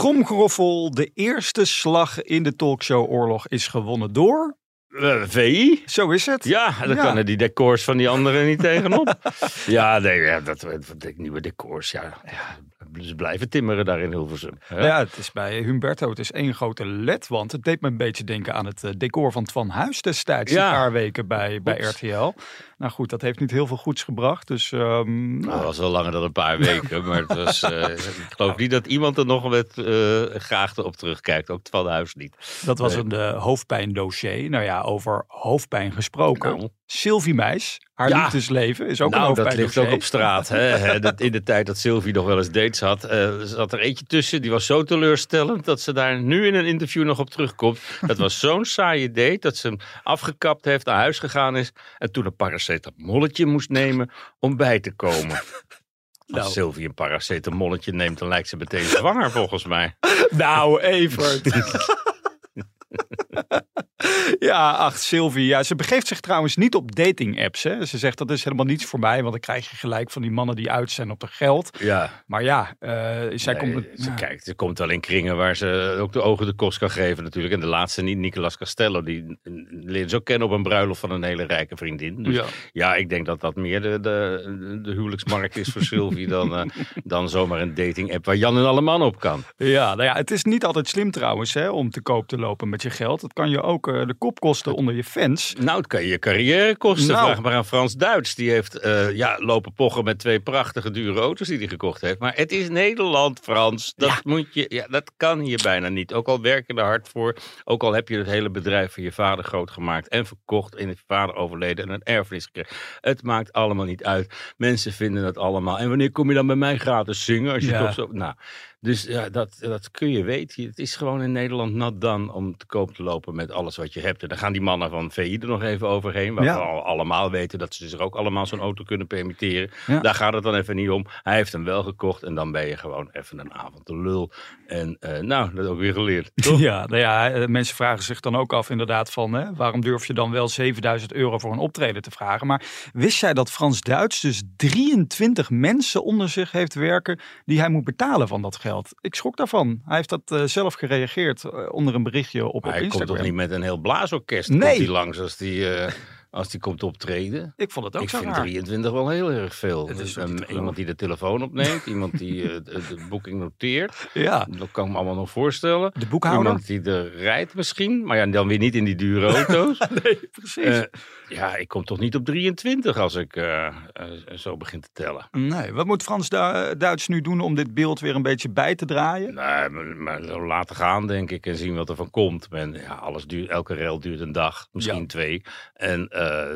Tromgeroffel, 0.00 0.90
de 0.90 1.10
eerste 1.14 1.64
slag 1.64 2.22
in 2.22 2.42
de 2.42 2.56
talkshow-oorlog 2.56 3.48
is 3.48 3.66
gewonnen 3.68 4.12
door... 4.12 4.56
Eh, 5.00 5.22
VI? 5.26 5.82
Zo 5.86 6.10
is 6.10 6.26
het. 6.26 6.44
Ja, 6.44 6.74
dan 6.86 6.96
Ja. 6.96 7.04
kunnen 7.04 7.26
die 7.26 7.36
decors 7.36 7.84
van 7.84 7.96
die 7.96 8.08
anderen 8.08 8.46
niet 8.46 8.58
tegenop. 8.58 9.18
ja, 9.66 9.98
nee, 9.98 10.20
ja, 10.20 10.40
dat, 10.40 10.60
dat 10.96 11.12
nieuwe 11.16 11.40
decors, 11.40 11.90
ja. 11.90 12.02
ja. 12.24 13.02
Ze 13.02 13.14
blijven 13.14 13.48
timmeren 13.48 13.84
daar 13.84 14.00
in 14.00 14.10
Hilversum. 14.10 14.58
hè? 14.64 14.86
Ja, 14.86 14.98
het 14.98 15.16
is 15.16 15.32
bij 15.32 15.58
Humberto, 15.62 16.08
het 16.10 16.18
is 16.18 16.32
één 16.32 16.54
grote 16.54 16.86
ledwand. 16.86 17.52
Het 17.52 17.62
deed 17.62 17.80
me 17.80 17.88
een 17.88 17.96
beetje 17.96 18.24
denken 18.24 18.54
aan 18.54 18.66
het 18.66 18.84
eh, 18.84 18.90
decor 18.96 19.32
van 19.32 19.44
Twan 19.44 19.68
Huis 19.68 20.02
destijds, 20.02 20.52
Ja. 20.52 20.66
een 20.68 20.74
paar 20.74 20.92
weken 20.92 21.26
bij, 21.28 21.62
bij. 21.62 21.78
RTL. 21.78 22.32
Nou 22.78 22.92
goed, 22.92 23.10
dat 23.10 23.22
heeft 23.22 23.40
niet 23.40 23.50
heel 23.50 23.66
veel 23.66 23.76
goeds 23.76 24.02
gebracht. 24.02 24.46
Dus 24.46 24.72
ehm, 24.72 25.38
Nou, 25.38 25.52
dat 25.52 25.62
was 25.64 25.78
wel 25.78 25.90
langer 25.90 26.12
dan 26.12 26.22
een 26.22 26.32
paar 26.32 26.58
weken, 26.58 27.04
maar 27.04 27.18
het 27.18 27.34
was, 27.34 27.62
eh, 27.62 27.88
ik 27.88 28.26
geloof 28.36 28.56
niet 28.56 28.70
dat 28.70 28.86
iemand 28.86 29.18
er 29.18 29.26
nog 29.26 29.48
met 29.50 29.78
eh 29.78 30.22
graagte 30.40 30.84
op 30.84 30.96
terugkijkt. 30.96 31.50
Ook 31.50 31.62
Twan 31.62 31.88
Huis 31.88 32.14
niet. 32.14 32.60
dat 32.64 32.78
was 32.78 32.94
een 32.94 33.12
uh, 33.14 33.42
hoofdpijndossier. 33.42 34.50
Nou 34.50 34.64
ja, 34.64 34.80
over 34.80 35.24
hoofdpijn 35.26 35.92
gesproken. 35.92 36.56
Nou. 36.56 36.68
Sylvie 36.88 37.34
Meis, 37.34 37.80
haar 37.94 38.08
Ja. 38.08 38.22
liefdesleven 38.22 38.86
is 38.86 39.00
ook 39.00 39.12
een 39.12 39.18
nou, 39.20 39.34
dat 39.34 39.36
hoofdpijndossier. 39.44 39.82
ligt 39.82 39.92
ook 39.94 39.98
op 40.00 40.06
straat. 40.06 40.48
Hè? 40.48 40.98
Dat 41.00 41.20
in 41.20 41.32
de 41.32 41.42
tijd 41.42 41.66
dat 41.66 41.78
Sylvie 41.78 42.12
nog 42.12 42.26
wel 42.26 42.36
eens 42.38 42.50
dates 42.50 42.80
had, 42.80 43.04
eh, 43.04 43.38
zat 43.40 43.72
er 43.72 43.78
eentje 43.78 44.04
tussen. 44.04 44.42
Die 44.42 44.50
was 44.50 44.66
zo 44.66 44.82
teleurstellend 44.82 45.64
dat 45.64 45.80
ze 45.80 45.92
daar 45.92 46.20
nu 46.22 46.46
in 46.46 46.54
een 46.54 46.66
interview 46.66 47.04
nog 47.04 47.18
op 47.18 47.30
terugkomt. 47.30 47.78
Dat 48.06 48.18
was 48.18 48.38
zo'n 48.38 48.64
saaie 48.78 49.10
date 49.10 49.38
dat 49.40 49.56
ze 49.56 49.66
hem 49.68 49.76
afgekapt 50.02 50.64
heeft, 50.64 50.86
naar 50.86 50.96
huis 50.96 51.18
gegaan 51.18 51.56
is. 51.56 51.72
En 51.98 52.12
toen 52.12 52.26
een 52.26 52.36
paracetamolletje 52.66 53.46
moest 53.46 53.70
nemen 53.70 54.10
om 54.38 54.56
bij 54.56 54.80
te 54.80 54.92
komen. 54.92 55.40
Als 56.26 56.42
Nou. 56.42 56.50
Sylvie 56.50 56.84
een 56.86 56.94
paracetamolletje 56.94 57.92
neemt, 57.92 58.18
dan 58.18 58.28
lijkt 58.28 58.48
ze 58.48 58.56
meteen 58.56 58.84
zwanger 58.84 59.30
volgens 59.30 59.64
mij. 59.64 59.96
Nou, 60.30 60.80
Evert. 60.80 61.44
ja, 64.38 64.70
ach, 64.70 64.98
Sylvie. 64.98 65.46
Ja, 65.46 65.62
ze 65.62 65.74
begeeft 65.74 66.06
zich 66.06 66.20
trouwens 66.20 66.56
niet 66.56 66.74
op 66.74 66.94
dating 66.94 67.44
apps. 67.44 67.62
Hè. 67.62 67.84
Ze 67.84 67.98
zegt 67.98 68.18
dat 68.18 68.30
is 68.30 68.44
helemaal 68.44 68.66
niets 68.66 68.84
voor 68.84 68.98
mij, 68.98 69.18
want 69.20 69.30
dan 69.30 69.40
krijg 69.40 69.70
je 69.70 69.76
gelijk 69.76 70.10
van 70.10 70.22
die 70.22 70.30
mannen 70.30 70.56
die 70.56 70.70
uit 70.70 70.90
zijn 70.90 71.10
op 71.10 71.20
de 71.20 71.26
geld. 71.26 71.78
Ja, 71.78 72.22
Maar 72.26 72.42
ja, 72.42 72.74
eh, 72.78 72.90
zij 73.34 73.54
Nee, 73.54 73.72
komt... 73.72 73.86
ze, 73.96 74.08
ja. 74.08 74.14
kijkt, 74.14 74.44
ze 74.44 74.54
komt 74.54 74.78
wel 74.78 74.90
in 74.90 75.00
kringen 75.00 75.36
waar 75.36 75.56
ze 75.56 75.96
ook 76.00 76.12
de 76.12 76.22
ogen 76.22 76.46
de 76.46 76.52
kost 76.52 76.78
kan 76.78 76.90
geven 76.90 77.24
natuurlijk. 77.24 77.54
En 77.54 77.60
de 77.60 77.66
laatste 77.66 78.02
niet, 78.02 78.18
Nicolas 78.18 78.56
Castello, 78.56 79.02
die 79.02 79.38
leert 79.70 80.10
ze 80.10 80.16
ook 80.16 80.24
kennen 80.24 80.48
op 80.48 80.54
een 80.54 80.62
bruiloft 80.62 81.00
van 81.00 81.10
een 81.10 81.22
hele 81.22 81.44
rijke 81.44 81.76
vriendin. 81.76 82.22
Dus 82.22 82.34
Ja. 82.34 82.44
ja, 82.72 82.94
ik 82.94 83.08
denk 83.08 83.26
dat 83.26 83.40
dat 83.40 83.54
meer 83.56 83.82
de, 83.82 84.00
de, 84.00 84.80
de 84.82 84.90
huwelijksmarkt 84.90 85.56
is 85.56 85.68
voor 85.68 85.82
Sylvie 85.82 86.28
dan, 86.28 86.56
eh, 86.56 86.64
dan 87.04 87.28
zomaar 87.28 87.60
een 87.60 87.74
dating 87.74 88.14
app 88.14 88.24
waar 88.24 88.36
Jan 88.36 88.56
en 88.58 88.64
alle 88.66 88.80
man 88.80 89.02
op 89.02 89.20
kan. 89.20 89.42
Ja, 89.56 89.94
nou 89.94 90.02
ja, 90.08 90.14
het 90.14 90.30
is 90.30 90.44
niet 90.44 90.64
altijd 90.64 90.88
slim 90.88 91.10
trouwens 91.10 91.54
hè, 91.54 91.70
om 91.70 91.90
te 91.90 92.00
koop 92.02 92.28
te 92.28 92.38
lopen 92.38 92.68
met 92.68 92.82
je 92.82 92.90
geld. 92.90 93.22
Het 93.22 93.32
kan 93.32 93.50
je 93.50 93.62
ook 93.62 93.88
eh, 93.88 94.06
de 94.06 94.14
kop 94.18 94.40
kosten 94.40 94.74
onder 94.74 94.94
je 94.94 95.04
fans. 95.04 95.54
Nou, 95.58 95.78
het 95.78 95.86
kan 95.86 96.04
je 96.04 96.18
carrière 96.18 96.76
kosten. 96.76 97.14
Nou. 97.14 97.26
Vraag 97.26 97.42
maar 97.42 97.52
aan 97.52 97.64
Frans 97.64 97.94
Duits. 97.94 98.34
Die 98.34 98.50
heeft 98.50 98.78
eh, 98.78 99.12
ja, 99.12 99.36
lopen 99.40 99.72
pochen 99.72 100.04
met 100.04 100.18
twee 100.18 100.40
prachtige 100.40 100.90
dure 100.90 101.20
auto's 101.20 101.48
die 101.48 101.58
hij 101.58 101.68
gekocht 101.68 102.00
heeft. 102.00 102.18
Maar 102.18 102.34
het 102.34 102.52
is 102.52 102.68
Nederland, 102.68 103.40
Frans. 103.42 103.92
Dat, 103.96 104.24
moet 104.24 104.54
je, 104.54 104.64
ja, 104.68 104.86
dat 104.86 105.12
kan 105.16 105.38
hier 105.40 105.60
bijna 105.62 105.88
niet. 105.88 106.12
Ook 106.14 106.28
al 106.28 106.40
werk 106.40 106.66
je 106.66 106.74
er 106.74 106.84
hard 106.84 107.08
voor. 107.08 107.36
Ook 107.64 107.82
al 107.82 107.92
heb 107.92 108.08
je 108.08 108.18
het 108.18 108.26
hele 108.26 108.50
bedrijf 108.50 108.92
van 108.92 109.02
je 109.02 109.12
vader 109.12 109.44
groot 109.44 109.70
gemaakt 109.70 110.08
en 110.08 110.26
verkocht. 110.26 110.74
En 110.74 110.88
je 110.88 110.96
vader 111.06 111.34
overleden 111.34 111.86
en 111.86 111.92
een 111.94 112.02
erfenis 112.02 112.44
gekregen. 112.44 112.76
Het 113.00 113.22
maakt 113.22 113.52
allemaal 113.52 113.86
niet 113.86 114.04
uit. 114.04 114.34
Mensen 114.56 114.92
vinden 114.92 115.24
het 115.24 115.38
allemaal. 115.38 115.78
En 115.78 115.88
wanneer 115.88 116.12
kom 116.12 116.28
je 116.28 116.34
dan 116.34 116.46
bij 116.46 116.56
mij 116.56 116.78
gratis 116.78 117.24
zingen? 117.24 117.52
Als 117.52 117.64
je 117.64 117.70
Ja. 117.70 117.84
toch 117.84 117.94
zo... 117.94 118.08
Nou, 118.10 118.34
dus 118.86 119.02
ja, 119.02 119.28
dat, 119.28 119.56
dat 119.60 119.90
kun 119.90 120.10
je 120.10 120.24
weten. 120.24 120.64
Het 120.64 120.78
is 120.78 120.96
gewoon 120.96 121.22
in 121.22 121.32
Nederland 121.32 121.74
nat 121.74 122.00
dan 122.00 122.32
om 122.32 122.56
te 122.56 122.66
koop 122.66 122.94
te 122.94 123.02
lopen 123.02 123.34
met 123.34 123.50
alles 123.50 123.76
wat 123.76 123.92
je 123.92 124.00
hebt. 124.00 124.22
En 124.22 124.28
dan 124.28 124.38
gaan 124.38 124.52
die 124.52 124.60
mannen 124.60 124.90
van 124.90 125.10
VI 125.10 125.38
er 125.38 125.48
nog 125.48 125.62
even 125.62 125.88
overheen. 125.88 126.34
Ja. 126.34 126.40
we 126.40 126.64
al 126.64 126.84
allemaal 126.84 127.30
weten 127.30 127.58
dat 127.58 127.74
ze 127.74 127.88
zich 127.88 127.98
ook 127.98 128.14
allemaal 128.14 128.46
zo'n 128.46 128.60
auto 128.60 128.84
kunnen 128.84 129.06
permitteren. 129.06 129.70
Ja. 129.86 130.00
Daar 130.00 130.14
gaat 130.14 130.32
het 130.32 130.42
dan 130.42 130.54
even 130.54 130.76
niet 130.76 130.90
om. 130.90 131.06
Hij 131.22 131.36
heeft 131.36 131.52
hem 131.52 131.64
wel 131.64 131.82
gekocht 131.82 132.22
en 132.22 132.34
dan 132.34 132.52
ben 132.52 132.66
je 132.66 132.76
gewoon 132.76 133.08
even 133.12 133.38
een 133.38 133.52
avond 133.52 133.86
de 133.86 133.96
lul. 133.96 134.30
En 134.66 134.96
eh, 135.00 135.20
nou, 135.20 135.54
dat 135.54 135.66
ook 135.66 135.78
weer 135.78 135.92
geleerd. 135.92 136.30
Toch? 136.34 136.60
Ja, 136.60 136.86
nou 136.86 137.00
ja, 137.00 137.30
eh, 137.30 137.46
mensen 137.46 137.76
vragen 137.76 138.02
zich 138.04 138.20
dan 138.20 138.36
ook 138.36 138.52
af 138.52 138.70
inderdaad 138.70 139.12
van... 139.12 139.32
Hè, 139.32 139.54
waarom 139.54 139.80
durf 139.80 140.06
je 140.06 140.14
dan 140.14 140.30
wel 140.30 140.48
7000 140.48 141.12
euro 141.12 141.38
voor 141.38 141.52
een 141.52 141.58
optreden 141.58 142.02
te 142.02 142.10
vragen? 142.10 142.46
Maar 142.46 142.62
wist 142.92 143.20
jij 143.20 143.34
dat 143.34 143.50
Frans 143.50 143.80
Duits 143.80 144.20
dus 144.20 144.42
23 144.56 145.50
mensen 145.50 146.04
onder 146.04 146.28
zich 146.28 146.52
heeft 146.52 146.74
werken... 146.74 147.20
die 147.44 147.58
hij 147.58 147.68
moet 147.68 147.84
betalen 147.84 148.28
van 148.28 148.42
dat 148.42 148.56
geld? 148.56 148.74
Ik 149.00 149.14
schrok 149.14 149.36
daarvan. 149.36 149.80
Hij 149.84 149.96
heeft 149.96 150.08
dat 150.08 150.20
eh, 150.30 150.42
zelf 150.44 150.74
gereageerd 150.74 151.44
eh, 151.44 151.52
onder 151.70 151.94
een 151.94 152.02
berichtje 152.02 152.46
op, 152.46 152.54
op 152.54 152.62
Maar 152.64 152.72
hij 152.72 152.80
komt 152.80 152.92
Instagram. 152.92 153.16
toch 153.16 153.26
niet 153.26 153.34
met 153.34 153.50
een 153.50 153.62
heel 153.62 153.76
blaasorkest 153.78 154.48
Nee. 154.48 154.76
hij 154.78 154.88
langs 154.88 155.20
als 155.20 155.36
die, 155.36 155.74
eh, 155.74 155.92
als 156.36 156.48
die 156.48 156.60
komt 156.60 156.82
optreden? 156.82 157.52
Ik 157.56 157.70
vond 157.70 157.86
het 157.86 157.96
ook 157.96 158.02
ik 158.02 158.08
zo 158.08 158.18
vind 158.18 158.30
raar. 158.32 158.40
23 158.44 158.92
wel 158.92 159.08
heel 159.08 159.30
erg 159.32 159.54
veel. 159.54 159.86
Geloven. 159.86 160.44
iemand 160.52 160.76
die 160.76 160.84
de 160.84 160.94
telefoon 160.94 161.42
opneemt, 161.42 161.86
iemand 161.94 162.18
die 162.18 162.42
eh, 162.52 162.58
de, 162.64 163.06
boeking 163.08 163.38
noteert. 163.40 164.08
Ja, 164.14 164.46
Dat 164.58 164.68
kan 164.70 164.84
ik 164.86 164.90
me 164.90 164.96
allemaal 164.96 165.14
nog 165.14 165.30
voorstellen. 165.30 165.92
de 165.98 166.06
boekhouder. 166.06 166.44
Iemand 166.44 166.66
die 166.66 166.82
er 166.82 167.16
rijdt 167.16 167.54
misschien, 167.54 168.04
maar 168.04 168.16
ja, 168.16 168.26
dan 168.26 168.48
weer 168.48 168.58
niet 168.58 168.74
in 168.74 168.84
die 168.84 168.94
dure 168.94 169.26
auto's. 169.26 169.78
Nee, 170.02 170.18
precies. 170.32 170.64
Eh, 170.64 170.82
ja, 171.28 171.56
ik 171.56 171.68
kom 171.68 171.84
toch 171.84 171.98
niet 171.98 172.14
op 172.14 172.24
23 172.24 172.96
als 172.96 173.14
ik 173.14 173.36
eh, 173.36 173.74
zo 174.34 174.56
begin 174.56 174.80
te 174.80 174.88
tellen. 174.92 175.28
nee, 175.32 175.72
wat 175.72 175.86
moet 175.86 176.02
Frans 176.02 176.28
Du- 176.28 176.76
Duits 176.78 177.08
nu 177.08 177.20
doen 177.20 177.40
om 177.40 177.54
dit 177.54 177.74
beeld 177.74 178.00
weer 178.00 178.14
een 178.14 178.22
beetje 178.22 178.48
bij 178.50 178.74
te 178.74 178.84
draaien? 178.84 179.34
Nee, 179.34 179.68
maar, 179.68 179.84
maar 179.96 180.22
zo 180.22 180.46
laten 180.46 180.76
gaan, 180.76 181.06
denk 181.06 181.30
ik, 181.30 181.46
en 181.46 181.56
zien 181.56 181.74
wat 181.76 181.88
er 181.88 181.96
van 181.96 182.10
komt. 182.10 182.48
En, 182.50 182.72
ja, 182.72 182.94
alles 182.94 183.24
duurt, 183.26 183.48
elke 183.50 183.74
rail 183.74 184.00
duurt 184.00 184.20
een 184.20 184.32
dag, 184.32 184.68
misschien 184.72 185.00
Ja. 185.00 185.06
twee. 185.06 185.42
En 185.74 186.08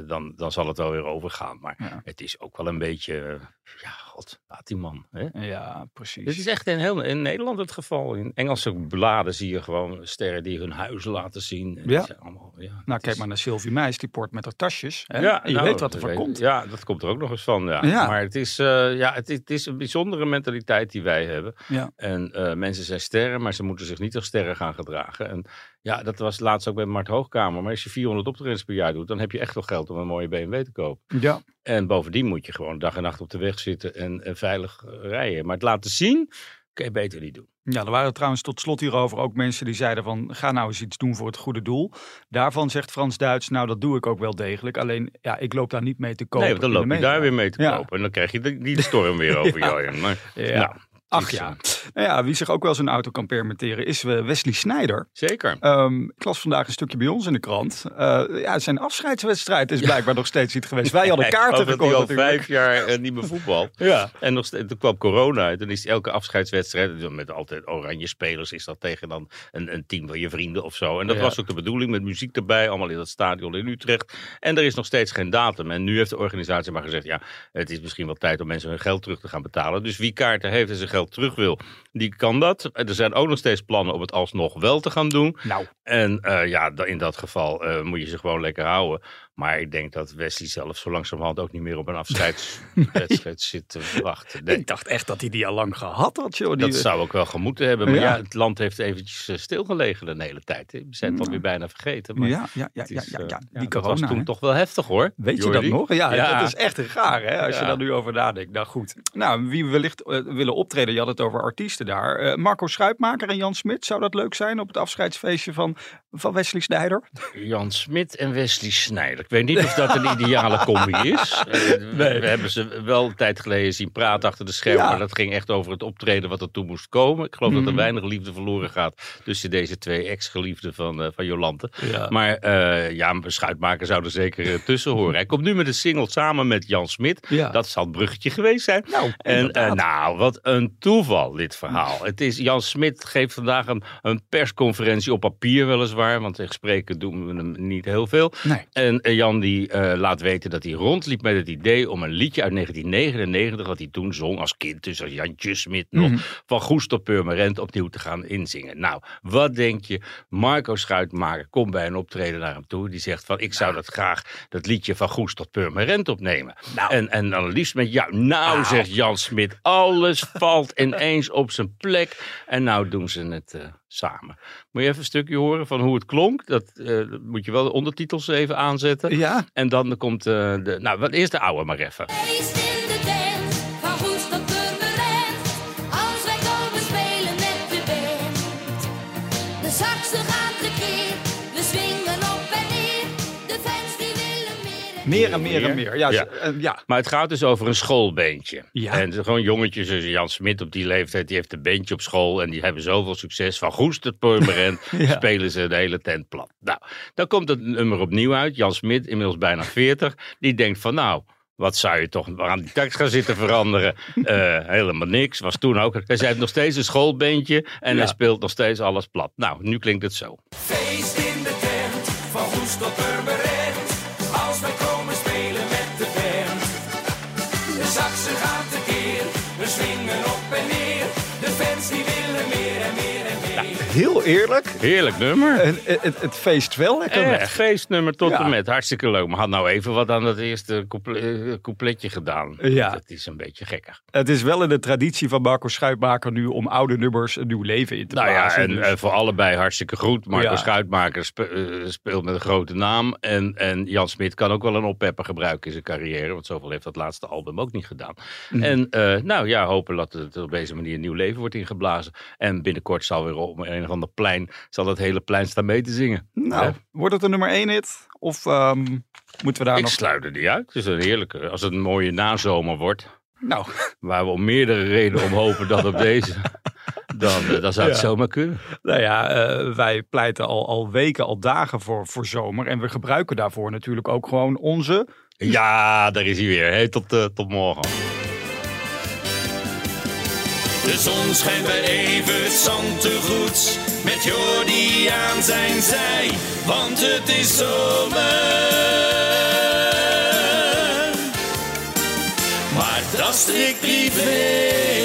dan, 0.07 0.33
dan 0.37 0.53
zal 0.53 0.67
het 0.67 0.77
wel 0.79 0.91
weer 0.91 1.05
overgaan. 1.05 1.59
Maar 1.61 1.75
Ja. 1.79 2.01
het 2.05 2.21
is 2.21 2.41
ook 2.41 2.57
wel 2.57 2.67
een 2.67 2.79
beetje, 2.79 3.21
eh, 3.21 3.41
ja, 3.83 3.93
god, 4.21 4.41
laat 4.49 4.67
die 4.67 4.77
man. 4.77 5.07
Hè? 5.11 5.47
Ja, 5.47 5.87
precies. 5.93 6.25
Dit 6.25 6.39
is 6.39 6.47
echt 6.47 6.67
in, 6.67 6.79
heel, 6.79 7.01
in 7.01 7.23
Nederland 7.23 7.59
het 7.59 7.73
geval. 7.73 8.15
In 8.15 8.33
Engelse 8.35 8.73
bladen 8.73 9.35
zie 9.35 9.51
je 9.53 9.63
gewoon 9.63 9.99
sterren 10.07 10.43
die 10.43 10.59
hun 10.59 10.71
huizen 10.71 11.11
laten 11.11 11.41
zien. 11.43 11.79
En 11.79 11.89
Ja. 11.91 12.07
Allemaal, 12.19 12.55
ja, 12.57 12.83
Nou, 12.85 13.01
kijk 13.01 13.07
is- 13.13 13.19
maar 13.19 13.29
naar 13.29 13.39
Sylvie 13.39 13.71
Meis, 13.71 13.99
die 13.99 14.09
port 14.09 14.33
met 14.33 14.45
haar 14.45 14.57
tasjes. 14.57 15.05
Hè? 15.07 15.19
Ja, 15.21 15.41
je 15.45 15.53
nou, 15.53 15.65
weet 15.67 15.81
wat 15.81 15.95
er 15.95 16.01
van 16.01 16.15
komt. 16.15 16.39
Ja, 16.39 16.67
dat 16.67 16.85
komt 16.85 17.03
er 17.03 17.09
ook 17.09 17.19
nog 17.19 17.31
eens 17.31 17.43
van. 17.45 17.65
Ja. 17.65 17.85
Ja. 17.85 18.07
Maar 18.07 18.21
het 18.21 18.35
is, 18.35 18.59
eh, 18.59 18.97
ja, 18.97 19.13
het, 19.13 19.29
het 19.29 19.51
is 19.51 19.67
een 19.67 19.79
bijzondere 19.79 20.27
mentaliteit 20.27 20.91
die 20.91 21.03
wij 21.03 21.25
hebben. 21.27 21.55
Ja. 21.69 21.91
En 21.97 22.33
eh, 22.33 22.55
mensen 22.55 22.85
zijn 22.85 23.01
sterren, 23.01 23.43
maar 23.43 23.55
ze 23.55 23.63
moeten 23.63 23.87
zich 23.87 23.99
niet 23.99 24.17
als 24.17 24.27
sterren 24.27 24.57
gaan 24.57 24.75
gedragen. 24.75 25.29
En 25.29 25.45
ja, 25.83 26.03
dat 26.03 26.19
was 26.19 26.41
laatst 26.41 26.69
ook 26.69 26.75
bij 26.75 26.85
Mart 26.85 27.09
Hoogkamer. 27.09 27.63
Maar 27.63 27.71
als 27.71 27.83
je 27.85 27.91
400 27.91 28.27
optredens 28.29 28.63
per 28.63 28.75
jaar 28.75 28.93
doet, 28.93 29.09
dan 29.09 29.19
heb 29.19 29.33
je 29.33 29.39
echt 29.39 29.55
wel 29.55 29.63
geld 29.63 29.91
om 29.91 29.97
een 29.99 30.07
mooie 30.07 30.29
BMW 30.29 30.63
te 30.65 30.73
kopen. 30.73 31.21
Ja. 31.21 31.41
En 31.63 31.87
bovendien 31.87 32.27
moet 32.27 32.47
je 32.47 32.53
gewoon 32.53 32.79
dag 32.79 32.97
en 32.97 33.03
nacht 33.03 33.21
op 33.21 33.31
de 33.31 33.39
weg 33.39 33.59
zitten 33.59 33.95
en, 33.95 34.25
en 34.25 34.37
veilig 34.37 34.85
eh, 34.87 35.09
rijden. 35.11 35.45
Maar 35.45 35.55
het 35.55 35.65
laten 35.65 35.91
zien, 35.91 36.31
kun 36.73 36.85
je 36.85 36.91
beter 36.91 37.21
niet 37.21 37.35
doen. 37.35 37.49
ja, 37.63 37.85
er 37.85 37.91
waren 37.91 38.13
trouwens 38.13 38.43
tot 38.43 38.61
slot 38.61 38.81
hierover 38.81 39.19
ook 39.19 39.35
mensen 39.35 39.65
die 39.65 39.75
zeiden 39.75 40.05
van... 40.05 40.35
ga 40.35 40.53
nou 40.53 40.69
eens 40.69 40.81
iets 40.83 40.97
doen 40.97 41.17
voor 41.17 41.27
het 41.27 41.37
goede 41.37 41.63
doel. 41.63 41.93
Daarvan 42.29 42.71
zegt 42.71 42.91
Frans 42.91 43.17
Duits, 43.17 43.49
nou 43.49 43.67
dat 43.67 43.81
doe 43.81 43.97
ik 43.97 44.07
ook 44.07 44.19
wel 44.19 44.35
degelijk. 44.35 44.79
Alleen, 44.79 45.13
ja, 45.21 45.39
ik 45.39 45.53
loop 45.53 45.71
daar 45.71 45.83
niet 45.83 45.99
mee 45.99 46.15
te 46.15 46.27
kopen. 46.27 46.49
nee, 46.49 46.59
dan 46.59 46.71
loop 46.71 46.93
je 46.93 46.99
daar 46.99 47.21
weer 47.21 47.33
mee 47.33 47.51
te 47.51 47.63
Ja. 47.63 47.77
kopen. 47.77 47.97
En 47.97 48.03
dan 48.03 48.11
krijg 48.11 48.33
je 48.33 48.59
die 48.59 48.83
storm 48.83 49.17
weer 49.17 49.37
over 49.43 49.59
Ja. 49.59 49.67
jou. 49.67 49.97
Maar, 49.99 50.19
Ja. 50.35 50.59
nou, 50.59 50.77
Ach 51.13 51.31
ja. 51.31 51.57
Nou 51.95 52.07
ja, 52.07 52.25
wie 52.25 52.35
zich 52.35 52.51
ook 52.51 52.63
wel 52.63 52.75
zijn 52.75 52.89
auto 52.89 53.11
kan 53.11 53.27
permitteren 53.27 53.87
is 53.87 54.05
eh, 54.05 54.25
Wesley 54.25 54.55
Snijder. 54.55 55.09
Zeker. 55.13 55.57
Ehm, 55.61 56.03
ik 56.03 56.25
las 56.25 56.41
vandaag 56.41 56.67
een 56.67 56.73
stukje 56.73 56.97
bij 56.97 57.07
ons 57.07 57.27
in 57.27 57.33
de 57.33 57.39
krant. 57.39 57.85
Eh, 57.97 58.25
ja, 58.43 58.59
zijn 58.59 58.79
afscheidswedstrijd 58.79 59.71
is 59.73 59.81
blijkbaar 59.81 60.15
nog 60.15 60.27
steeds 60.27 60.55
niet 60.55 60.67
geweest. 60.67 60.93
Wij 60.93 61.09
hadden 61.13 61.31
kaarten 61.31 61.67
gekocht 61.67 61.95
al 61.95 62.01
natuurlijk. 62.01 62.29
vijf 62.29 62.49
jaar 62.49 62.85
eh, 62.85 62.99
niet 62.99 63.13
meer 63.15 63.27
voetbal. 63.27 63.69
Ja. 63.77 64.11
En 64.21 64.35
nog 64.35 64.47
steeds, 64.47 64.69
toen 64.69 64.79
kwam 64.79 64.97
corona. 64.99 65.51
En 65.51 65.59
toen 65.59 65.71
is 65.71 65.87
elke 65.87 66.11
afscheidswedstrijd, 66.11 67.11
met 67.11 67.31
altijd 67.31 67.69
oranje 67.69 68.07
spelers, 68.07 68.53
is 68.53 68.65
dat 68.65 68.81
tegen 68.81 69.09
dan 69.09 69.29
een, 69.53 69.73
een 69.75 69.85
team 69.87 70.07
van 70.09 70.19
je 70.19 70.31
vrienden 70.31 70.63
of 70.65 70.75
zo. 70.75 71.01
En 71.01 71.07
dat 71.07 71.17
Ja. 71.17 71.23
was 71.23 71.41
ook 71.41 71.47
de 71.47 71.55
bedoeling, 71.55 71.91
met 71.91 72.03
muziek 72.03 72.37
erbij, 72.37 72.69
allemaal 72.69 72.89
in 72.89 72.97
dat 72.97 73.09
stadion 73.09 73.55
in 73.55 73.67
Utrecht. 73.67 74.13
En 74.41 74.57
er 74.59 74.65
is 74.65 74.75
nog 74.75 74.87
steeds 74.87 75.13
geen 75.13 75.31
datum. 75.31 75.71
En 75.71 75.85
nu 75.85 75.97
heeft 75.97 76.11
de 76.11 76.19
organisatie 76.19 76.73
maar 76.73 76.83
gezegd, 76.83 77.05
ja, 77.05 77.21
het 77.53 77.71
is 77.71 77.81
misschien 77.81 78.07
wel 78.07 78.15
tijd 78.15 78.41
om 78.41 78.47
mensen 78.47 78.69
hun 78.71 78.81
geld 78.81 79.03
terug 79.03 79.21
te 79.21 79.29
gaan 79.29 79.43
betalen. 79.43 79.83
Dus 79.83 79.97
wie 79.97 80.13
kaarten 80.13 80.51
heeft 80.51 80.71
en 80.71 80.77
zijn 80.77 80.89
geld 80.89 81.00
terug 81.07 81.35
wil, 81.35 81.59
die 81.93 82.17
kan 82.17 82.41
dat. 82.41 82.71
Er 82.73 82.95
zijn 82.95 83.15
ook 83.15 83.29
nog 83.29 83.39
steeds 83.39 83.61
plannen 83.61 83.95
om 83.95 84.01
het 84.01 84.13
alsnog 84.13 84.61
wel 84.61 84.81
te 84.81 84.91
gaan 84.91 85.09
doen. 85.09 85.37
Nou, 85.43 85.67
En 85.91 86.21
eh, 86.21 86.47
ja, 86.47 86.73
in 86.85 86.99
dat 86.99 87.17
geval 87.17 87.65
eh, 87.65 87.83
moet 87.83 88.01
je 88.01 88.07
ze 88.07 88.19
gewoon 88.19 88.41
lekker 88.41 88.65
houden. 88.65 89.01
Maar 89.41 89.61
ik 89.61 89.71
denk 89.71 89.93
dat 89.93 90.13
Wesley 90.13 90.49
zelf 90.49 90.77
zo 90.77 90.91
langzamerhand 90.91 91.39
ook 91.39 91.53
niet 91.53 91.63
meer 91.63 91.79
op 91.79 91.89
een 91.89 91.95
afscheidswedstrijd 91.95 93.41
zit 93.51 93.69
te 93.69 94.01
wachten. 94.03 94.45
Nee. 94.45 94.57
ik 94.57 94.67
dacht 94.67 94.87
echt 94.87 95.07
dat 95.07 95.21
hij 95.21 95.31
die 95.31 95.47
al 95.47 95.55
lang 95.55 95.77
gehad 95.77 96.17
had, 96.17 96.37
joh. 96.37 96.57
Die, 96.57 96.67
Dat 96.67 96.75
zou 96.75 97.01
ook 97.01 97.13
wel 97.13 97.27
gemoeten 97.27 97.67
hebben. 97.67 97.87
Maar 97.87 97.95
Ja. 97.95 98.03
ja. 98.03 98.17
het 98.17 98.35
land 98.35 98.59
heeft 98.59 98.79
eventjes 98.79 99.29
eh, 99.29 99.37
stilgelegen 99.37 100.19
de 100.19 100.25
hele 100.25 100.41
tijd. 100.41 100.73
We 100.73 100.87
zijn 100.91 101.13
het 101.13 101.21
alweer 101.21 101.41
bijna 101.41 101.69
vergeten. 101.69 102.19
Maar 102.19 102.29
ja, 102.29 102.49
ja, 102.53 102.69
ja, 102.73 102.85
ja, 102.89 103.01
is, 103.01 103.11
ja, 103.11 103.25
ja, 103.27 103.41
die 103.61 103.69
corona. 103.69 103.91
was 103.91 104.01
toen 104.01 104.19
hè. 104.19 104.25
toch 104.25 104.41
wel 104.41 104.53
heftig 104.53 104.87
hoor. 104.87 105.13
Weet 105.17 105.43
je 105.43 105.51
dat 105.51 105.65
nog? 105.65 105.95
Ja, 105.95 106.39
dat 106.39 106.47
is 106.47 106.55
echt 106.55 106.79
raar 106.79 107.23
hè, 107.23 107.47
als 107.47 107.59
je 107.59 107.65
daar 107.65 107.77
nu 107.77 107.93
over 107.93 108.13
nadenkt. 108.13 108.53
Nou 108.53 108.67
goed. 108.67 108.95
Nou, 109.13 109.49
wie 109.49 109.67
wellicht 109.67 110.03
willen 110.05 110.55
optreden, 110.55 110.93
je 110.95 110.99
had 111.01 111.09
het 111.09 111.21
over 111.21 111.43
artiesten 111.43 111.87
daar. 111.87 112.39
Marco 112.39 112.67
Schuitmaker 112.67 113.29
en 113.29 113.37
Jan 113.37 113.55
Smit, 113.55 113.85
zou 113.85 114.01
dat 114.01 114.15
leuk 114.15 114.35
zijn 114.35 114.61
op 114.61 114.67
het 114.67 114.77
afscheidsfeestje 114.77 115.53
van, 115.53 115.77
van 116.13 116.33
Wesley 116.33 116.61
Snijder? 116.61 117.09
Jan 117.35 117.71
Smit 117.71 118.17
en 118.17 118.33
Wesley 118.33 118.71
Snijder. 118.71 119.25
Ik 119.25 119.31
weet 119.31 119.45
niet 119.45 119.59
of 119.59 119.75
dat 119.75 119.95
een 119.97 120.21
ideale 120.21 120.59
combi 120.65 121.11
is. 121.11 121.29
Eh, 121.51 121.61
we, 121.61 121.91
Nee. 121.97 122.21
we 122.21 122.27
hebben 122.27 122.51
ze 122.51 122.83
wel 122.83 123.05
een 123.07 123.15
tijd 123.15 123.41
geleden 123.41 123.73
zien 123.75 123.93
praten 123.93 124.29
achter 124.29 124.45
de 124.45 124.53
schermen. 124.53 124.83
Ja. 124.83 124.91
Maar 124.91 124.99
dat 124.99 125.15
ging 125.15 125.33
echt 125.33 125.51
over 125.51 125.73
het 125.73 125.83
optreden 125.83 126.29
wat 126.29 126.41
er 126.41 126.51
toe 126.51 126.65
moest 126.65 126.89
komen. 126.89 127.27
Ik 127.27 127.35
geloof 127.35 127.53
dat 127.53 127.63
er 127.63 127.69
Mhm. 127.69 127.77
weinig 127.77 128.05
liefde 128.05 128.33
verloren 128.33 128.71
gaat 128.71 129.21
tussen 129.25 129.51
deze 129.51 129.79
twee 129.79 130.09
ex-geliefden 130.09 130.75
van, 130.75 131.03
eh, 131.03 131.09
van 131.15 131.25
Jolante. 131.25 131.71
Ja. 131.91 132.07
Maar 132.09 132.35
eh, 132.37 132.91
ja, 132.91 133.11
een 133.11 133.25
Schuitmaker 133.27 133.87
zou 133.87 134.05
er 134.05 134.11
zeker 134.11 134.65
tussen 134.65 134.93
horen. 134.93 135.15
Hij 135.15 135.27
komt 135.27 135.43
nu 135.43 135.55
met 135.55 135.67
een 135.67 135.75
single 135.75 136.11
samen 136.11 136.47
met 136.49 136.67
Jan 136.69 136.89
Smit. 136.89 137.27
Ja. 137.29 137.49
Dat 137.51 137.69
zal 137.69 137.83
het 137.83 137.93
bruggetje 137.93 138.31
geweest 138.31 138.65
zijn. 138.65 138.85
Nou, 138.91 139.13
En 139.17 139.51
nou, 139.77 140.17
wat 140.17 140.39
een 140.43 140.77
toeval 140.79 141.33
dit 141.33 141.57
verhaal. 141.57 141.99
Het 142.05 142.21
is, 142.21 142.37
Jan 142.37 142.63
Smit 142.63 143.05
geeft 143.05 143.35
vandaag 143.35 143.67
een, 143.67 143.83
een 144.03 144.23
persconferentie 144.29 145.13
op 145.13 145.21
papier 145.21 145.60
weliswaar. 145.65 146.21
Want 146.21 146.35
tegen 146.35 146.55
spreken 146.55 146.99
doen 146.99 147.27
we 147.27 147.35
hem 147.35 147.55
niet 147.59 147.85
heel 147.85 148.07
veel. 148.07 148.33
Nee. 148.43 148.65
En 148.73 149.01
eh, 149.01 149.15
Jan 149.15 149.41
die 149.41 149.69
eh, 149.69 149.99
laat 149.99 150.21
weten 150.21 150.51
dat 150.51 150.63
hij 150.63 150.73
rondliep 150.73 151.23
met 151.23 151.37
het 151.37 151.49
idee 151.49 151.91
om 151.91 152.03
een 152.03 152.11
liedje 152.11 152.43
uit 152.43 152.53
1999... 152.53 153.67
wat 153.67 153.79
hij 153.79 153.89
toen 153.91 154.15
zong 154.15 154.39
als 154.39 154.57
kind, 154.57 154.83
dus 154.83 155.03
als 155.03 155.13
Jantje 155.13 155.55
Smit 155.55 155.87
nog... 155.91 156.11
Mhm. 156.11 156.19
van 156.47 156.61
Goes 156.61 156.87
tot 156.87 157.05
Purmerend 157.05 157.59
opnieuw 157.59 157.89
te 157.89 157.99
gaan 157.99 158.27
inzingen. 158.27 158.81
Nou, 158.81 159.03
wat 159.23 159.55
denk 159.55 159.85
je? 159.85 160.01
Marco 160.29 160.77
Schuitmaker 160.77 161.47
komt 161.51 161.71
bij 161.71 161.87
een 161.87 161.97
optreden 161.97 162.41
naar 162.41 162.55
hem 162.55 162.67
toe. 162.67 162.89
Die 162.89 163.01
zegt 163.01 163.25
van, 163.25 163.41
ik 163.41 163.55
zou 163.55 163.75
dat 163.75 163.87
graag, 163.87 164.47
dat 164.49 164.67
liedje 164.67 164.97
van 164.97 165.09
Goes 165.09 165.35
tot 165.35 165.51
Purmerend 165.51 166.09
opnemen. 166.09 166.55
Nou. 166.75 166.93
En, 166.93 167.11
en 167.11 167.31
dan 167.31 167.53
liefst 167.53 167.75
met 167.75 167.93
jou. 167.93 168.17
Nou, 168.17 168.55
Nou. 168.55 168.65
zegt 168.65 168.95
Jan 168.95 169.17
Smit, 169.17 169.59
alles 169.63 170.25
valt 170.33 170.73
ineens 170.79 171.31
op 171.31 171.51
zijn 171.51 171.77
plek. 171.77 172.43
En 172.47 172.63
nou 172.63 172.89
doen 172.89 173.09
ze 173.09 173.27
het 173.27 173.55
eh, 173.55 173.63
samen. 173.93 174.39
Moet 174.71 174.83
je 174.83 174.89
even 174.89 175.01
een 175.01 175.05
stukje 175.05 175.37
horen 175.37 175.67
van 175.67 175.81
hoe 175.81 175.95
het 175.95 176.05
klonk? 176.05 176.47
Dat 176.47 176.71
eh, 176.75 177.05
moet 177.23 177.45
je 177.45 177.53
wel 177.53 177.65
de 177.65 177.73
ondertitels 177.73 178.29
even 178.29 178.57
aanzetten. 178.57 179.19
Ja, 179.19 179.45
En 179.53 179.69
dan 179.69 179.97
komt 179.97 180.27
eh, 180.27 180.33
de, 180.63 180.77
nou, 180.81 180.99
wat 180.99 181.13
eerst 181.13 181.33
de 181.33 181.41
oude 181.41 181.65
maar 181.65 181.79
even. 181.79 182.07
Meer 195.11 195.33
en 195.33 195.43
meer 195.43 195.65
en 195.65 195.75
meer. 195.75 195.97
Ja, 195.99 196.11
Ja. 196.59 196.83
Maar 196.87 196.99
het 196.99 197.09
gaat 197.09 197.29
dus 197.29 197.43
over 197.43 197.67
een 197.67 197.75
schoolbeentje. 197.75 198.65
Ja. 198.73 199.01
En 199.01 199.13
gewoon 199.13 199.43
jongetjes, 199.43 199.87
zoals 199.89 200.05
Jan 200.05 200.29
Smit 200.29 200.61
op 200.61 200.71
die 200.73 200.87
leeftijd, 200.87 201.27
die 201.29 201.37
heeft 201.37 201.53
een 201.53 201.63
beentje 201.63 201.95
op 201.95 202.01
school. 202.01 202.43
En 202.43 202.51
die 202.51 202.61
hebben 202.61 202.83
zoveel 202.83 203.15
succes. 203.15 203.59
Van 203.59 203.73
Goes 203.73 203.99
tot 203.99 204.19
Purmerend 204.19 204.81
Ja. 204.99 205.13
spelen 205.17 205.51
ze 205.51 205.67
de 205.69 205.75
hele 205.77 205.99
tent 206.01 206.29
plat. 206.29 206.51
Nou, 206.61 206.79
dan 207.15 207.27
komt 207.27 207.49
het 207.49 207.61
nummer 207.61 207.99
opnieuw 207.99 208.35
uit. 208.35 208.57
Jan 208.57 208.73
Smit, 208.75 209.07
inmiddels 209.07 209.39
bijna 209.39 209.65
40, 209.65 210.15
die 210.39 210.55
denkt 210.55 210.79
van 210.79 210.95
nou... 210.95 211.23
Wat 211.57 211.77
zou 211.77 212.01
je 212.01 212.09
toch 212.09 212.39
aan 212.39 212.61
die 212.61 212.73
tekst 212.73 212.97
gaan 212.97 213.09
zitten 213.09 213.37
veranderen? 213.37 213.95
Eh, 214.25 214.59
helemaal 214.67 215.09
niks. 215.09 215.39
Was 215.41 215.57
toen 215.59 215.79
ook. 215.81 215.95
Hij 216.07 216.17
heeft 216.21 216.39
nog 216.39 216.49
steeds 216.49 216.77
een 216.77 216.85
schoolbeentje 216.85 217.67
en 217.81 217.93
Ja. 217.93 217.99
hij 217.99 218.07
speelt 218.07 218.41
nog 218.41 218.51
steeds 218.51 218.81
alles 218.81 219.07
plat. 219.07 219.31
Nou, 219.37 219.57
nu 219.63 219.79
klinkt 219.79 220.03
het 220.03 220.15
zo. 220.15 220.37
Feest 220.57 221.17
in 221.19 221.43
de 221.43 221.59
tent, 221.61 222.09
van 222.31 222.41
Goes 222.41 222.77
tot. 222.77 222.93
Swingen 230.51 232.15
op 232.15 232.20
Heel 233.91 234.25
eerlijk, 234.25 234.69
Heerlijk 234.69 235.19
nummer. 235.19 235.61
en, 235.61 235.79
het, 235.85 236.03
het, 236.03 236.21
het 236.21 236.35
feest 236.35 236.77
wel 236.77 236.99
lekker. 236.99 237.23
Eh, 237.23 237.29
weg. 237.29 237.51
feestnummer 237.51 238.13
tot 238.17 238.31
Ja. 238.31 238.41
en 238.45 238.51
met. 238.51 238.67
Hartstikke 238.67 239.11
leuk. 239.11 239.27
Maar 239.27 239.39
had 239.39 239.49
nou 239.49 239.69
even 239.69 239.93
wat 239.93 240.11
aan 240.11 240.25
dat 240.25 240.39
eerste 240.39 240.87
eh, 241.15 241.55
coupletje 241.63 242.09
gedaan. 242.11 242.57
Ja. 242.61 242.91
Dat 242.91 243.03
is 243.07 243.27
een 243.27 243.37
beetje 243.37 243.65
gekker. 243.67 244.01
Het 244.11 244.29
is 244.29 244.43
wel 244.43 244.63
in 244.63 244.69
de 244.69 244.79
traditie 244.79 245.29
van 245.29 245.43
Marco 245.43 245.69
Schuitmaker 245.69 246.33
nu 246.33 246.47
om 246.47 246.67
oude 246.67 246.97
nummers 246.99 247.37
een 247.37 247.47
nieuw 247.47 247.63
leven 247.63 247.99
in 247.99 248.07
te 248.09 248.15
Nou 248.15 248.29
ja, 248.29 248.35
blazen. 248.41 248.63
en 248.63 248.69
dus- 248.77 248.87
eh, 248.87 248.97
voor 248.97 249.11
allebei 249.11 249.57
hartstikke 249.57 249.97
goed. 249.97 250.27
Marco 250.27 250.51
Ja. 250.51 250.57
Schuitmaker 250.57 251.31
eh, 251.35 251.47
speelt 251.89 252.25
met 252.25 252.35
een 252.35 252.41
grote 252.41 252.75
naam. 252.75 253.17
En, 253.21 253.55
en 253.57 253.85
Jan 253.85 254.09
Smit 254.09 254.35
kan 254.35 254.51
ook 254.51 254.63
wel 254.63 254.75
een 254.77 254.85
oppepper 254.85 255.25
gebruiken 255.25 255.67
in 255.67 255.73
zijn 255.73 255.85
carrière. 255.85 256.33
Want 256.33 256.47
zoveel 256.47 256.71
heeft 256.71 256.85
dat 256.85 256.97
laatste 256.97 257.27
album 257.27 257.61
ook 257.61 257.73
niet 257.73 257.87
gedaan. 257.87 258.15
Mm. 258.51 258.63
En 258.63 258.87
nou 259.25 259.49
ja, 259.49 259.65
hopen 259.67 259.97
dat 259.97 260.13
het 260.13 260.37
op 260.37 260.51
deze 260.51 260.75
manier 260.75 260.95
een 260.95 261.01
nieuw 261.01 261.13
leven 261.15 261.41
wordt 261.41 261.55
ingeblazen. 261.55 262.13
En 262.39 262.63
binnenkort 262.63 263.05
zal 263.05 263.25
weer 263.25 263.35
op 263.37 263.59
een 263.81 263.87
of 263.89 263.93
ander 263.95 264.09
plein... 264.15 264.49
zal 264.71 264.85
dat 264.85 264.99
hele 264.99 265.21
plein 265.21 265.47
staan 265.47 265.65
mee 265.65 265.83
te 265.83 265.91
zingen. 265.93 266.29
nou, 266.35 266.73
wordt 266.91 267.15
het 267.15 267.23
een 267.23 267.31
nummer 267.31 267.49
één 267.49 267.69
hit? 267.69 268.07
Of 268.19 268.47
ehm, 268.47 268.79
moeten 269.43 269.63
we 269.63 269.69
daar 269.69 269.77
Ik 269.77 269.83
nog... 269.83 269.93
sluit 269.93 270.33
niet 270.33 270.47
uit. 270.47 270.67
Het 270.67 270.75
is 270.75 270.87
een 270.87 271.01
heerlijke... 271.01 271.49
Als 271.49 271.61
het 271.61 271.73
een 271.73 271.81
mooie 271.81 272.11
nazomer 272.11 272.77
wordt... 272.77 273.19
Nou, 273.41 273.67
Waar 274.01 274.25
we 274.25 274.31
om 274.31 274.45
meerdere 274.45 274.83
redenen 274.83 275.25
om 275.25 275.33
hopen 275.33 275.69
dat 275.69 275.85
op 275.85 275.99
deze. 276.09 276.35
Dan, 277.17 277.43
eh, 277.49 277.61
dan 277.63 277.73
zou 277.73 277.89
het 277.89 277.97
Ja. 277.97 278.03
zomaar 278.03 278.29
kunnen. 278.29 278.59
nou 278.83 279.01
ja, 279.01 279.29
eh, 279.29 279.75
wij 279.75 280.03
pleiten 280.03 280.47
al, 280.47 280.69
al 280.69 280.91
weken, 280.91 281.25
al 281.27 281.39
dagen 281.39 281.81
voor, 281.81 282.07
voor 282.07 282.27
zomer. 282.27 282.67
En 282.67 282.81
we 282.81 282.89
gebruiken 282.89 283.37
daarvoor 283.37 283.71
natuurlijk 283.71 284.09
ook 284.09 284.29
gewoon 284.29 284.59
onze... 284.59 285.07
Ja, 285.37 286.11
daar 286.11 286.27
is 286.27 286.39
hij 286.39 286.47
weer. 286.47 286.71
Hey, 286.71 286.89
tot, 286.89 287.13
eh, 287.13 287.25
tot 287.25 287.49
morgen. 287.49 288.20
De 290.85 290.99
zon 290.99 291.35
schijnt 291.35 291.67
bij 291.67 291.83
even 291.83 292.51
goed 293.23 293.79
met 294.03 294.25
Jordi 294.25 295.09
aan 295.09 295.43
zijn 295.43 295.83
zij, 295.83 296.31
want 296.67 297.01
het 297.01 297.29
is 297.29 297.57
zomer. 297.57 298.19
Maar 302.75 303.03
dat 303.17 303.35
strikt 303.35 303.81
privé. 303.81 305.00